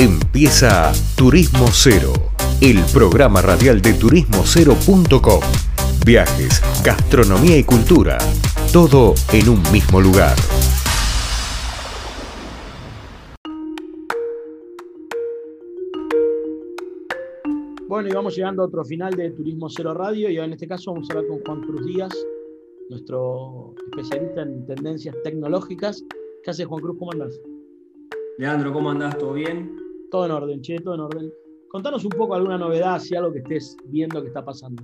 Empieza 0.00 0.92
Turismo 1.16 1.66
Cero, 1.72 2.12
el 2.60 2.78
programa 2.94 3.42
radial 3.42 3.82
de 3.82 3.94
turismocero.com. 3.94 5.40
Viajes, 6.06 6.62
gastronomía 6.84 7.58
y 7.58 7.64
cultura, 7.64 8.16
todo 8.72 9.14
en 9.32 9.48
un 9.48 9.60
mismo 9.72 10.00
lugar. 10.00 10.36
Bueno, 17.88 18.08
y 18.08 18.12
vamos 18.12 18.36
llegando 18.36 18.62
a 18.62 18.66
otro 18.66 18.84
final 18.84 19.14
de 19.14 19.32
Turismo 19.32 19.68
Cero 19.68 19.94
Radio 19.94 20.30
y 20.30 20.38
en 20.38 20.52
este 20.52 20.68
caso 20.68 20.92
vamos 20.92 21.10
a 21.10 21.14
hablar 21.14 21.28
con 21.28 21.40
Juan 21.40 21.60
Cruz 21.62 21.84
Díaz, 21.84 22.14
nuestro 22.88 23.74
especialista 23.90 24.42
en 24.42 24.64
tendencias 24.64 25.16
tecnológicas. 25.24 26.04
¿Qué 26.44 26.52
hace 26.52 26.64
Juan 26.66 26.82
Cruz? 26.82 26.96
¿Cómo 27.00 27.10
andás? 27.10 27.40
Leandro, 28.38 28.72
¿cómo 28.72 28.92
andás? 28.92 29.18
¿Todo 29.18 29.32
bien? 29.32 29.87
Todo 30.10 30.26
en 30.26 30.30
orden, 30.32 30.60
che, 30.62 30.78
todo 30.78 30.94
en 30.94 31.00
orden. 31.00 31.32
Contanos 31.68 32.04
un 32.04 32.10
poco 32.10 32.34
alguna 32.34 32.56
novedad, 32.56 32.98
si 32.98 33.14
algo 33.14 33.32
que 33.32 33.40
estés 33.40 33.76
viendo 33.84 34.22
que 34.22 34.28
está 34.28 34.44
pasando. 34.44 34.82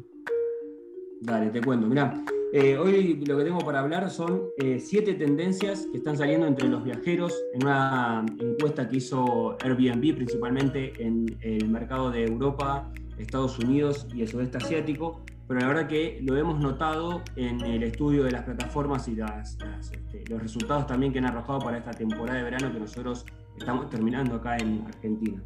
Dale, 1.22 1.50
te 1.50 1.62
cuento. 1.62 1.86
Mirá, 1.86 2.22
eh, 2.52 2.76
hoy 2.76 3.24
lo 3.26 3.38
que 3.38 3.44
tengo 3.44 3.58
para 3.58 3.80
hablar 3.80 4.10
son 4.10 4.42
eh, 4.58 4.78
siete 4.78 5.14
tendencias 5.14 5.88
que 5.90 5.98
están 5.98 6.16
saliendo 6.16 6.46
entre 6.46 6.68
los 6.68 6.84
viajeros 6.84 7.34
en 7.54 7.64
una 7.64 8.24
encuesta 8.38 8.86
que 8.86 8.98
hizo 8.98 9.56
Airbnb, 9.62 10.14
principalmente 10.14 10.92
en 11.02 11.26
el 11.40 11.68
mercado 11.68 12.10
de 12.10 12.26
Europa, 12.26 12.92
Estados 13.18 13.58
Unidos 13.58 14.06
y 14.14 14.22
el 14.22 14.28
sudeste 14.28 14.58
asiático. 14.58 15.22
Pero 15.48 15.60
la 15.60 15.68
verdad 15.68 15.88
que 15.88 16.20
lo 16.22 16.36
hemos 16.36 16.60
notado 16.60 17.22
en 17.36 17.60
el 17.62 17.82
estudio 17.82 18.24
de 18.24 18.30
las 18.30 18.44
plataformas 18.44 19.08
y 19.08 19.16
este, 19.40 20.24
los 20.30 20.40
resultados 20.40 20.86
también 20.86 21.12
que 21.12 21.18
han 21.18 21.26
arrojado 21.26 21.58
para 21.58 21.78
esta 21.78 21.90
temporada 21.90 22.38
de 22.38 22.44
verano 22.44 22.72
que 22.72 22.80
nosotros 22.80 23.26
estamos 23.58 23.90
terminando 23.90 24.36
acá 24.36 24.56
en 24.58 24.82
Argentina. 24.86 25.42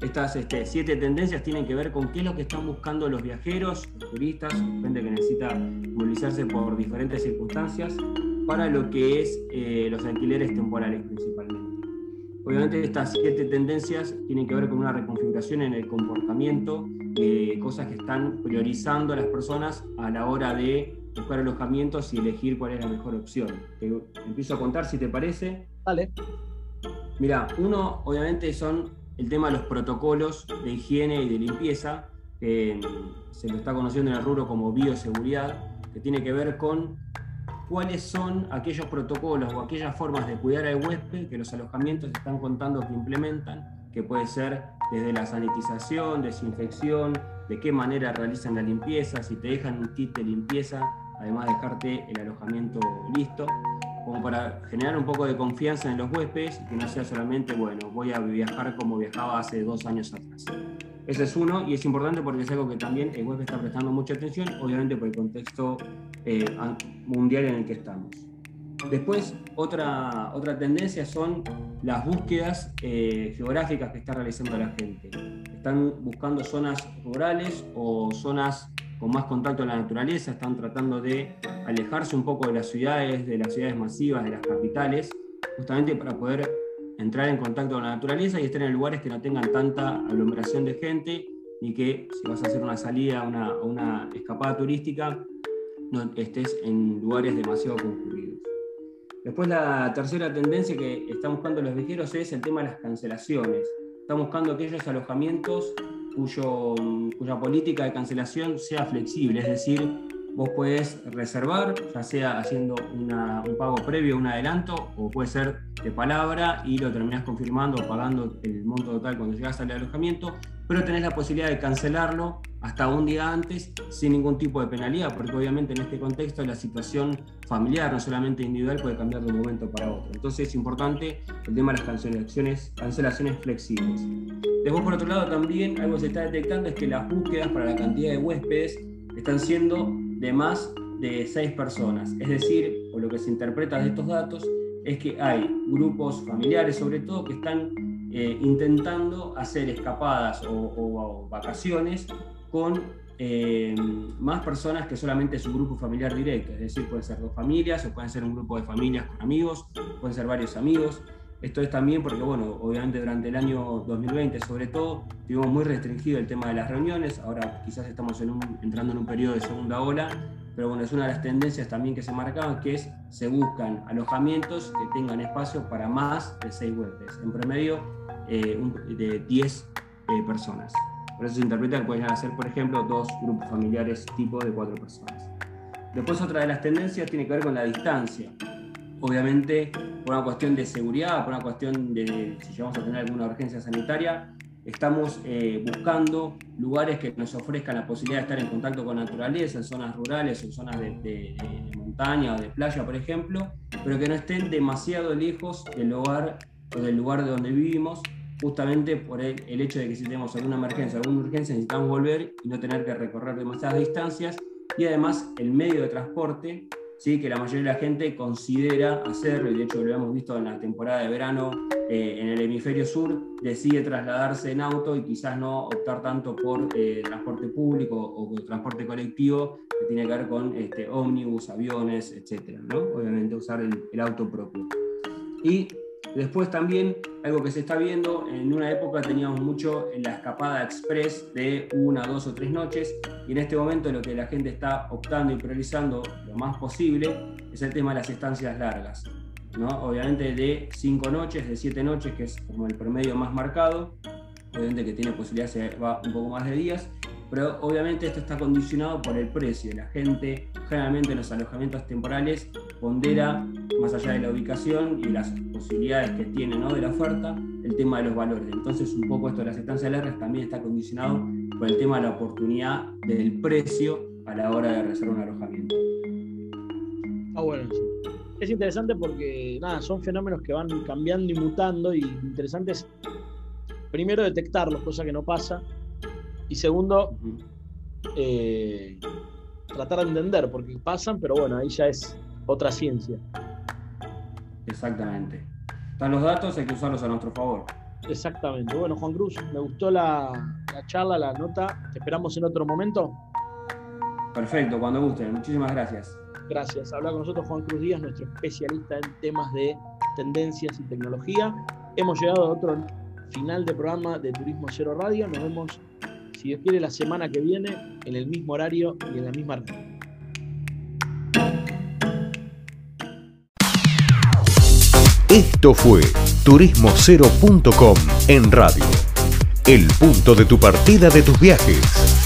Estas 0.00 0.36
este, 0.36 0.66
siete 0.66 0.96
tendencias 0.96 1.42
tienen 1.42 1.66
que 1.66 1.74
ver 1.74 1.90
con 1.90 2.12
qué 2.12 2.18
es 2.18 2.24
lo 2.24 2.34
que 2.34 2.42
están 2.42 2.66
buscando 2.66 3.08
los 3.08 3.22
viajeros, 3.22 3.88
los 3.98 4.10
turistas, 4.10 4.52
gente 4.52 5.02
que 5.02 5.10
necesita 5.10 5.54
movilizarse 5.54 6.44
por 6.46 6.76
diferentes 6.76 7.22
circunstancias 7.22 7.96
para 8.46 8.68
lo 8.68 8.90
que 8.90 9.22
es 9.22 9.40
eh, 9.50 9.88
los 9.90 10.04
alquileres 10.04 10.54
temporales 10.54 11.02
principalmente. 11.02 11.88
Obviamente 12.44 12.82
estas 12.82 13.12
siete 13.12 13.46
tendencias 13.46 14.14
tienen 14.26 14.46
que 14.46 14.54
ver 14.54 14.68
con 14.68 14.78
una 14.78 14.92
reconfiguración 14.92 15.62
en 15.62 15.72
el 15.72 15.86
comportamiento, 15.86 16.86
eh, 17.16 17.58
cosas 17.58 17.86
que 17.86 17.94
están 17.94 18.42
priorizando 18.42 19.14
a 19.14 19.16
las 19.16 19.26
personas 19.26 19.82
a 19.96 20.10
la 20.10 20.26
hora 20.26 20.54
de 20.54 20.94
buscar 21.16 21.38
alojamientos 21.38 22.12
y 22.12 22.18
elegir 22.18 22.58
cuál 22.58 22.72
es 22.72 22.80
la 22.80 22.88
mejor 22.88 23.14
opción. 23.14 23.48
Te 23.80 23.90
empiezo 24.26 24.54
a 24.54 24.58
contar 24.58 24.84
si 24.84 24.98
te 24.98 25.08
parece. 25.08 25.66
Vale. 25.84 26.10
Mira, 27.18 27.46
uno 27.58 28.02
obviamente 28.04 28.52
son 28.52 28.90
el 29.18 29.28
tema 29.28 29.46
de 29.46 29.58
los 29.58 29.62
protocolos 29.66 30.46
de 30.64 30.72
higiene 30.72 31.22
y 31.22 31.28
de 31.28 31.38
limpieza, 31.38 32.06
que 32.40 32.80
mm, 32.82 33.32
se 33.32 33.48
lo 33.48 33.58
está 33.58 33.72
conociendo 33.72 34.10
en 34.10 34.16
el 34.16 34.24
rubro 34.24 34.48
como 34.48 34.72
bioseguridad, 34.72 35.70
que 35.92 36.00
tiene 36.00 36.24
que 36.24 36.32
ver 36.32 36.56
con 36.56 36.96
cuáles 37.68 38.02
son 38.02 38.48
aquellos 38.50 38.86
protocolos 38.86 39.54
o 39.54 39.60
aquellas 39.60 39.96
formas 39.96 40.26
de 40.26 40.34
cuidar 40.34 40.66
al 40.66 40.84
huésped 40.84 41.28
que 41.28 41.38
los 41.38 41.52
alojamientos 41.52 42.10
están 42.12 42.38
contando 42.38 42.80
que 42.80 42.92
implementan, 42.92 43.88
que 43.92 44.02
puede 44.02 44.26
ser 44.26 44.64
desde 44.90 45.12
la 45.12 45.24
sanitización, 45.24 46.20
desinfección, 46.20 47.12
de 47.48 47.60
qué 47.60 47.70
manera 47.70 48.12
realizan 48.12 48.56
la 48.56 48.62
limpieza, 48.62 49.22
si 49.22 49.36
te 49.36 49.48
dejan 49.48 49.78
un 49.78 49.94
kit 49.94 50.16
de 50.16 50.24
limpieza, 50.24 50.82
además 51.20 51.46
de 51.46 51.52
dejarte 51.52 52.06
el 52.10 52.20
alojamiento 52.20 52.80
listo 53.14 53.46
como 54.04 54.22
para 54.22 54.60
generar 54.70 54.96
un 54.96 55.04
poco 55.04 55.26
de 55.26 55.36
confianza 55.36 55.90
en 55.90 55.98
los 55.98 56.10
huéspedes 56.12 56.58
que 56.68 56.76
no 56.76 56.88
sea 56.88 57.04
solamente, 57.04 57.54
bueno, 57.54 57.90
voy 57.90 58.12
a 58.12 58.18
viajar 58.18 58.76
como 58.76 58.98
viajaba 58.98 59.38
hace 59.38 59.62
dos 59.62 59.86
años 59.86 60.12
atrás. 60.12 60.44
Ese 61.06 61.24
es 61.24 61.36
uno 61.36 61.68
y 61.68 61.74
es 61.74 61.84
importante 61.84 62.22
porque 62.22 62.42
es 62.42 62.50
algo 62.50 62.68
que 62.68 62.76
también 62.76 63.12
el 63.14 63.26
huésped 63.26 63.44
está 63.44 63.60
prestando 63.60 63.90
mucha 63.90 64.14
atención, 64.14 64.48
obviamente 64.60 64.96
por 64.96 65.08
el 65.08 65.14
contexto 65.14 65.76
eh, 66.24 66.44
mundial 67.06 67.44
en 67.44 67.54
el 67.56 67.64
que 67.66 67.74
estamos. 67.74 68.08
Después, 68.90 69.34
otra, 69.56 70.32
otra 70.34 70.58
tendencia 70.58 71.06
son 71.06 71.42
las 71.82 72.04
búsquedas 72.04 72.72
eh, 72.82 73.34
geográficas 73.36 73.92
que 73.92 73.98
está 73.98 74.14
realizando 74.14 74.56
la 74.58 74.74
gente. 74.78 75.10
Están 75.54 76.04
buscando 76.04 76.44
zonas 76.44 76.86
rurales 77.02 77.64
o 77.74 78.10
zonas 78.12 78.70
con 79.04 79.10
más 79.10 79.26
contacto 79.26 79.58
con 79.58 79.68
la 79.68 79.76
naturaleza, 79.76 80.30
están 80.30 80.56
tratando 80.56 80.98
de 80.98 81.34
alejarse 81.66 82.16
un 82.16 82.24
poco 82.24 82.46
de 82.46 82.54
las 82.54 82.70
ciudades, 82.70 83.26
de 83.26 83.36
las 83.36 83.52
ciudades 83.52 83.76
masivas, 83.76 84.24
de 84.24 84.30
las 84.30 84.40
capitales, 84.40 85.10
justamente 85.58 85.94
para 85.94 86.16
poder 86.16 86.50
entrar 86.96 87.28
en 87.28 87.36
contacto 87.36 87.74
con 87.74 87.82
la 87.82 87.96
naturaleza 87.96 88.40
y 88.40 88.46
estar 88.46 88.62
en 88.62 88.72
lugares 88.72 89.02
que 89.02 89.10
no 89.10 89.20
tengan 89.20 89.52
tanta 89.52 89.96
aglomeración 89.96 90.64
de 90.64 90.74
gente 90.76 91.26
y 91.60 91.74
que 91.74 92.08
si 92.14 92.26
vas 92.30 92.42
a 92.44 92.46
hacer 92.46 92.62
una 92.62 92.78
salida 92.78 93.20
una, 93.24 93.54
una, 93.58 94.08
escapada 94.14 94.56
turística, 94.56 95.22
no 95.92 96.10
estés 96.16 96.58
en 96.64 97.00
lugares 97.02 97.36
demasiado 97.36 97.76
concurridos. 97.76 98.38
Después 99.22 99.48
la 99.48 99.92
tercera 99.94 100.32
tendencia 100.32 100.78
que 100.78 101.10
están 101.10 101.32
buscando 101.32 101.60
los 101.60 101.74
viajeros 101.74 102.14
es 102.14 102.32
el 102.32 102.40
tema 102.40 102.62
de 102.62 102.68
las 102.68 102.80
cancelaciones. 102.80 103.70
Están 104.00 104.16
buscando 104.16 104.54
aquellos 104.54 104.88
alojamientos 104.88 105.74
cuyo, 106.14 106.74
cuya 107.18 107.38
política 107.38 107.84
de 107.84 107.92
cancelación 107.92 108.58
sea 108.58 108.86
flexible, 108.86 109.40
es 109.40 109.46
decir, 109.46 110.13
vos 110.36 110.50
podés 110.50 111.00
reservar, 111.06 111.74
ya 111.94 112.02
sea 112.02 112.38
haciendo 112.38 112.74
un 112.92 113.56
pago 113.56 113.76
previo, 113.76 114.16
un 114.16 114.26
adelanto, 114.26 114.90
o 114.96 115.10
puede 115.10 115.28
ser 115.28 115.60
de 115.82 115.90
palabra 115.90 116.62
y 116.64 116.78
lo 116.78 116.92
terminás 116.92 117.24
confirmando 117.24 117.82
o 117.82 117.88
pagando 117.88 118.38
el 118.42 118.64
monto 118.64 118.92
total 118.92 119.16
cuando 119.16 119.36
llegas 119.36 119.60
al 119.60 119.70
alojamiento, 119.70 120.34
pero 120.66 120.82
tenés 120.82 121.02
la 121.02 121.10
posibilidad 121.10 121.50
de 121.50 121.58
cancelarlo 121.58 122.40
hasta 122.62 122.88
un 122.88 123.04
día 123.04 123.30
antes 123.30 123.72
sin 123.90 124.12
ningún 124.12 124.38
tipo 124.38 124.60
de 124.60 124.66
penalidad, 124.66 125.14
porque 125.14 125.36
obviamente 125.36 125.74
en 125.74 125.82
este 125.82 125.98
contexto 126.00 126.44
la 126.44 126.54
situación 126.54 127.18
familiar, 127.46 127.92
no 127.92 128.00
solamente 128.00 128.42
individual, 128.42 128.80
puede 128.80 128.96
cambiar 128.96 129.22
de 129.22 129.30
un 129.30 129.38
momento 129.40 129.70
para 129.70 129.92
otro. 129.92 130.10
Entonces 130.14 130.48
es 130.48 130.54
importante 130.54 131.22
el 131.46 131.54
tema 131.54 131.72
de 131.72 131.78
las 131.78 131.86
cancelaciones, 131.86 132.72
cancelaciones 132.74 133.36
flexibles. 133.40 134.00
Después, 134.64 134.82
por 134.82 134.94
otro 134.94 135.06
lado, 135.06 135.30
también 135.30 135.78
algo 135.78 135.96
que 135.96 136.00
se 136.00 136.06
está 136.06 136.22
detectando 136.22 136.70
es 136.70 136.74
que 136.74 136.86
las 136.86 137.06
búsquedas 137.06 137.48
para 137.48 137.66
la 137.66 137.76
cantidad 137.76 138.12
de 138.12 138.18
huéspedes 138.18 138.78
están 139.14 139.38
siendo 139.38 139.94
de 140.18 140.32
más 140.32 140.72
de 141.00 141.26
seis 141.26 141.52
personas. 141.52 142.12
Es 142.18 142.28
decir, 142.28 142.90
o 142.92 142.98
lo 142.98 143.08
que 143.08 143.18
se 143.18 143.30
interpreta 143.30 143.78
de 143.78 143.88
estos 143.88 144.06
datos, 144.06 144.44
es 144.84 144.98
que 144.98 145.20
hay 145.20 145.50
grupos 145.68 146.22
familiares, 146.26 146.76
sobre 146.76 147.00
todo, 147.00 147.24
que 147.24 147.32
están 147.34 147.72
eh, 148.12 148.38
intentando 148.40 149.34
hacer 149.36 149.68
escapadas 149.70 150.42
o, 150.46 151.26
vacaciones 151.30 152.06
con 152.50 152.82
eh, 153.18 153.74
más 154.20 154.44
personas 154.44 154.86
que 154.86 154.96
solamente 154.96 155.38
su 155.38 155.52
grupo 155.52 155.76
familiar 155.76 156.14
directo. 156.14 156.52
Es 156.52 156.60
decir, 156.60 156.86
pueden 156.86 157.02
ser 157.02 157.20
dos 157.20 157.34
familias 157.34 157.84
o 157.86 157.94
pueden 157.94 158.10
ser 158.10 158.22
un 158.24 158.34
grupo 158.34 158.56
de 158.56 158.62
familias 158.64 159.06
con 159.06 159.22
amigos, 159.22 159.66
pueden 160.00 160.14
ser 160.14 160.26
varios 160.26 160.56
amigos. 160.56 161.02
Esto 161.44 161.60
es 161.60 161.68
también 161.68 162.02
porque, 162.02 162.22
bueno, 162.22 162.56
obviamente 162.62 162.98
durante 162.98 163.28
el 163.28 163.36
año 163.36 163.84
2020 163.86 164.40
sobre 164.40 164.66
todo, 164.66 165.04
tuvimos 165.26 165.48
muy 165.48 165.62
restringido 165.62 166.18
el 166.18 166.26
tema 166.26 166.46
de 166.46 166.54
las 166.54 166.70
reuniones, 166.70 167.18
ahora 167.18 167.60
quizás 167.66 167.86
estamos 167.86 168.18
entrando 168.62 168.92
en 168.92 168.98
un 169.00 169.04
periodo 169.04 169.34
de 169.34 169.42
segunda 169.42 169.78
ola, 169.82 170.08
pero 170.56 170.70
bueno, 170.70 170.82
es 170.82 170.92
una 170.92 171.06
de 171.06 171.12
las 171.12 171.20
tendencias 171.20 171.68
también 171.68 171.94
que 171.94 172.00
se 172.00 172.12
marcaban, 172.12 172.60
que 172.60 172.76
es 172.76 172.88
se 173.10 173.28
buscan 173.28 173.84
alojamientos 173.88 174.72
que 174.72 174.98
tengan 174.98 175.20
espacio 175.20 175.68
para 175.68 175.86
más 175.86 176.34
de 176.40 176.50
seis 176.50 176.72
huéspedes, 176.74 177.20
en 177.22 177.30
promedio 177.30 177.78
eh, 178.26 178.58
de 178.96 179.18
10 179.18 179.68
eh, 179.76 180.22
personas. 180.26 180.72
Por 181.18 181.26
eso 181.26 181.34
se 181.34 181.42
interpreta 181.42 181.78
que 181.78 181.84
pueden 181.84 182.04
hacer, 182.04 182.30
por 182.30 182.46
ejemplo, 182.46 182.84
dos 182.84 183.06
grupos 183.22 183.50
familiares 183.50 184.06
tipo 184.16 184.42
de 184.42 184.50
cuatro 184.50 184.76
personas. 184.76 185.28
Después 185.94 186.22
otra 186.22 186.40
de 186.40 186.46
las 186.46 186.62
tendencias 186.62 187.06
tiene 187.10 187.26
que 187.26 187.34
ver 187.34 187.42
con 187.42 187.52
la 187.52 187.64
distancia 187.64 188.30
obviamente 189.04 189.70
por 190.02 190.14
una 190.14 190.24
cuestión 190.24 190.56
de 190.56 190.64
seguridad, 190.64 191.24
por 191.24 191.34
una 191.34 191.42
cuestión 191.42 191.92
de 191.92 192.38
si 192.40 192.52
llegamos 192.52 192.78
a 192.78 192.84
tener 192.84 193.04
alguna 193.04 193.26
urgencia 193.26 193.60
sanitaria, 193.60 194.34
estamos 194.64 195.20
eh, 195.26 195.62
buscando 195.62 196.38
lugares 196.58 196.98
que 196.98 197.12
nos 197.14 197.34
ofrezcan 197.34 197.76
la 197.76 197.86
posibilidad 197.86 198.20
de 198.20 198.22
estar 198.22 198.38
en 198.38 198.46
contacto 198.46 198.82
con 198.82 198.96
naturaleza, 198.96 199.58
en 199.58 199.64
zonas 199.64 199.94
rurales, 199.94 200.42
en 200.42 200.52
zonas 200.52 200.80
de, 200.80 201.36
montaña 201.76 202.34
o 202.34 202.40
de 202.40 202.48
playa, 202.48 202.82
por 202.82 202.96
ejemplo, 202.96 203.52
pero 203.84 203.98
que 203.98 204.08
no 204.08 204.14
estén 204.14 204.50
demasiado 204.50 205.14
lejos 205.14 205.66
del 205.76 205.92
hogar 205.92 206.38
o 206.74 206.80
del 206.80 206.96
lugar 206.96 207.26
de 207.26 207.30
donde 207.30 207.50
vivimos, 207.50 208.00
justamente 208.40 208.96
por 208.96 209.20
el, 209.20 209.38
el 209.46 209.60
hecho 209.60 209.80
de 209.80 209.88
que 209.88 209.96
si 209.96 210.04
tenemos 210.04 210.34
alguna 210.34 210.56
emergencia, 210.56 210.98
alguna 210.98 211.20
urgencia, 211.20 211.54
necesitamos 211.54 211.90
volver 211.90 212.34
y 212.42 212.48
no 212.48 212.58
tener 212.58 212.86
que 212.86 212.94
recorrer 212.94 213.36
demasiadas 213.36 213.78
distancias, 213.80 214.38
y 214.78 214.86
además 214.86 215.30
el 215.38 215.52
medio 215.52 215.82
de 215.82 215.88
transporte 215.88 216.68
¿sí? 216.98 217.20
que 217.20 217.28
la 217.28 217.36
mayoría 217.36 217.62
de 217.62 217.74
la 217.74 217.74
gente 217.74 218.14
considera 218.16 219.02
hacerlo, 219.06 219.50
y 219.50 219.54
de 219.58 219.64
hecho 219.64 219.82
lo 219.82 219.94
hemos 219.94 220.12
visto 220.12 220.36
en 220.36 220.44
la 220.44 220.58
temporada 220.58 221.02
de 221.02 221.08
verano 221.08 221.50
eh, 221.88 222.18
en 222.18 222.28
el 222.28 222.40
hemisferio 222.40 222.86
sur, 222.86 223.20
decide 223.42 223.82
trasladarse 223.82 224.52
en 224.52 224.62
auto 224.62 224.96
y 224.96 225.02
quizás 225.02 225.36
no 225.36 225.66
optar 225.66 226.00
tanto 226.00 226.34
por 226.34 226.68
eh, 226.74 227.02
transporte 227.04 227.48
público 227.48 227.96
o, 227.96 228.32
transporte 228.46 228.86
colectivo, 228.86 229.58
que 229.68 229.86
tiene 229.86 230.02
que 230.02 230.08
ver 230.08 230.28
con 230.28 230.56
este, 230.56 230.88
ómnibus, 230.88 231.50
aviones, 231.50 232.12
etc. 232.12 232.58
¿no? 232.72 232.78
Obviamente 232.78 233.34
usar 233.34 233.60
el, 233.60 234.00
auto 234.00 234.30
propio. 234.30 234.66
Y 235.42 235.68
Después 236.14 236.48
también 236.48 236.96
algo 237.24 237.42
que 237.42 237.50
se 237.50 237.60
está 237.60 237.76
viendo, 237.76 238.28
en 238.28 238.52
una 238.52 238.70
época 238.70 239.00
teníamos 239.00 239.40
mucho 239.40 239.88
la 239.98 240.14
escapada 240.14 240.62
express 240.62 241.32
de 241.34 241.68
una, 241.72 242.02
dos 242.02 242.28
o 242.28 242.34
tres 242.34 242.50
noches 242.50 242.94
y 243.26 243.32
en 243.32 243.38
este 243.38 243.56
momento 243.56 243.90
lo 243.90 244.00
que 244.00 244.14
la 244.14 244.26
gente 244.28 244.50
está 244.50 244.86
optando 244.90 245.32
y 245.32 245.36
priorizando 245.36 246.04
lo 246.26 246.34
más 246.34 246.56
posible 246.58 247.34
es 247.52 247.62
el 247.62 247.72
tema 247.72 247.92
de 247.92 248.00
las 248.00 248.10
estancias 248.10 248.56
largas. 248.58 249.04
¿no? 249.58 249.68
Obviamente 249.82 250.34
de 250.34 250.68
cinco 250.72 251.10
noches, 251.10 251.48
de 251.48 251.56
siete 251.56 251.82
noches, 251.82 252.12
que 252.14 252.24
es 252.24 252.36
como 252.46 252.68
el 252.68 252.76
promedio 252.76 253.16
más 253.16 253.32
marcado, 253.32 253.96
obviamente 254.56 254.84
que 254.84 254.92
tiene 254.92 255.12
posibilidad 255.12 255.48
se 255.48 255.70
va 255.76 256.00
un 256.04 256.12
poco 256.12 256.28
más 256.28 256.44
de 256.44 256.52
días, 256.52 256.90
pero 257.34 257.58
obviamente 257.62 258.06
esto 258.06 258.20
está 258.20 258.38
condicionado 258.38 259.02
por 259.02 259.16
el 259.16 259.26
precio. 259.26 259.72
La 259.74 259.86
gente 259.86 260.50
generalmente 260.68 261.10
en 261.10 261.18
los 261.18 261.32
alojamientos 261.32 261.84
temporales 261.88 262.48
pondera, 262.80 263.44
más 263.80 263.92
allá 263.92 264.12
de 264.12 264.20
la 264.20 264.30
ubicación 264.30 265.00
y 265.00 265.08
las 265.08 265.30
posibilidades 265.52 266.10
que 266.10 266.26
tiene 266.26 266.56
¿no? 266.56 266.72
de 266.72 266.82
la 266.82 266.90
oferta, 266.90 267.36
el 267.64 267.74
tema 267.74 267.98
de 267.98 268.04
los 268.04 268.14
valores. 268.14 268.44
Entonces 268.52 268.94
un 268.94 269.08
poco 269.08 269.30
esto 269.30 269.40
de 269.40 269.46
las 269.46 269.56
estancias 269.56 270.18
también 270.20 270.44
está 270.44 270.62
condicionado 270.62 271.26
por 271.58 271.68
el 271.68 271.76
tema 271.76 271.96
de 271.96 272.02
la 272.04 272.10
oportunidad 272.10 272.86
del 273.04 273.40
precio 273.40 273.98
a 274.26 274.36
la 274.36 274.52
hora 274.52 274.70
de 274.70 274.82
reservar 274.84 275.16
un 275.16 275.22
alojamiento. 275.22 275.74
Ah, 277.34 277.42
bueno, 277.42 277.68
Es 278.38 278.48
interesante 278.48 278.94
porque 278.94 279.58
nada, 279.60 279.82
son 279.82 280.00
fenómenos 280.04 280.40
que 280.40 280.52
van 280.52 280.68
cambiando 280.86 281.32
y 281.32 281.34
mutando 281.34 281.92
y 281.92 281.98
interesante 282.00 282.70
es 282.70 282.86
primero 283.90 284.22
detectarlos, 284.22 284.82
cosa 284.82 285.04
que 285.04 285.12
no 285.12 285.24
pasa, 285.24 285.60
y 286.48 286.54
segundo, 286.54 287.16
eh, 288.16 288.98
tratar 289.66 290.00
de 290.00 290.08
entender, 290.08 290.50
porque 290.50 290.78
pasan, 290.78 291.20
pero 291.20 291.34
bueno, 291.34 291.56
ahí 291.56 291.68
ya 291.68 291.86
es 291.86 292.16
otra 292.46 292.70
ciencia. 292.70 293.18
Exactamente. 294.66 295.44
Están 295.92 296.12
los 296.12 296.22
datos, 296.22 296.56
hay 296.58 296.66
que 296.66 296.74
usarlos 296.74 297.02
a 297.02 297.08
nuestro 297.08 297.30
favor. 297.30 297.64
Exactamente. 298.08 298.76
Bueno, 298.76 298.96
Juan 298.96 299.12
Cruz, 299.12 299.36
me 299.52 299.60
gustó 299.60 299.90
la, 299.90 300.32
charla, 300.86 301.18
la 301.18 301.32
nota. 301.32 301.66
Te 301.92 301.98
esperamos 301.98 302.36
en 302.36 302.44
otro 302.44 302.66
momento. 302.66 303.12
Perfecto, 304.34 304.78
cuando 304.78 305.00
gusten. 305.00 305.32
Muchísimas 305.32 305.72
gracias. 305.72 306.18
Gracias. 306.50 306.92
Habla 306.92 307.10
con 307.10 307.20
nosotros 307.20 307.46
Juan 307.48 307.62
Cruz 307.62 307.80
Díaz, 307.80 308.02
nuestro 308.02 308.26
especialista 308.26 308.96
en 308.96 309.20
temas 309.20 309.52
de 309.54 309.76
tendencias 310.16 310.78
y 310.78 310.82
tecnología. 310.84 311.54
Hemos 311.96 312.20
llegado 312.20 312.44
a 312.44 312.48
otro 312.50 312.84
final 313.30 313.64
de 313.64 313.72
programa 313.72 314.18
de 314.18 314.32
Turismo 314.32 314.66
Cero 314.70 314.96
Radio. 315.00 315.26
Nos 315.28 315.42
vemos 315.42 315.80
si 316.44 316.48
Dios 316.48 316.60
quiere, 316.62 316.78
la 316.78 316.90
semana 316.90 317.30
que 317.30 317.40
viene, 317.40 317.74
en 318.04 318.16
el 318.16 318.26
mismo 318.26 318.52
horario 318.52 318.98
y 319.14 319.18
en 319.18 319.24
la 319.24 319.30
misma 319.30 319.62
Esto 325.30 325.72
fue 325.72 326.02
turismocero.com 326.44 327.96
en 328.28 328.52
radio. 328.52 328.84
El 329.66 329.86
punto 329.98 330.34
de 330.34 330.44
tu 330.44 330.60
partida 330.60 331.08
de 331.08 331.22
tus 331.22 331.40
viajes. 331.40 332.23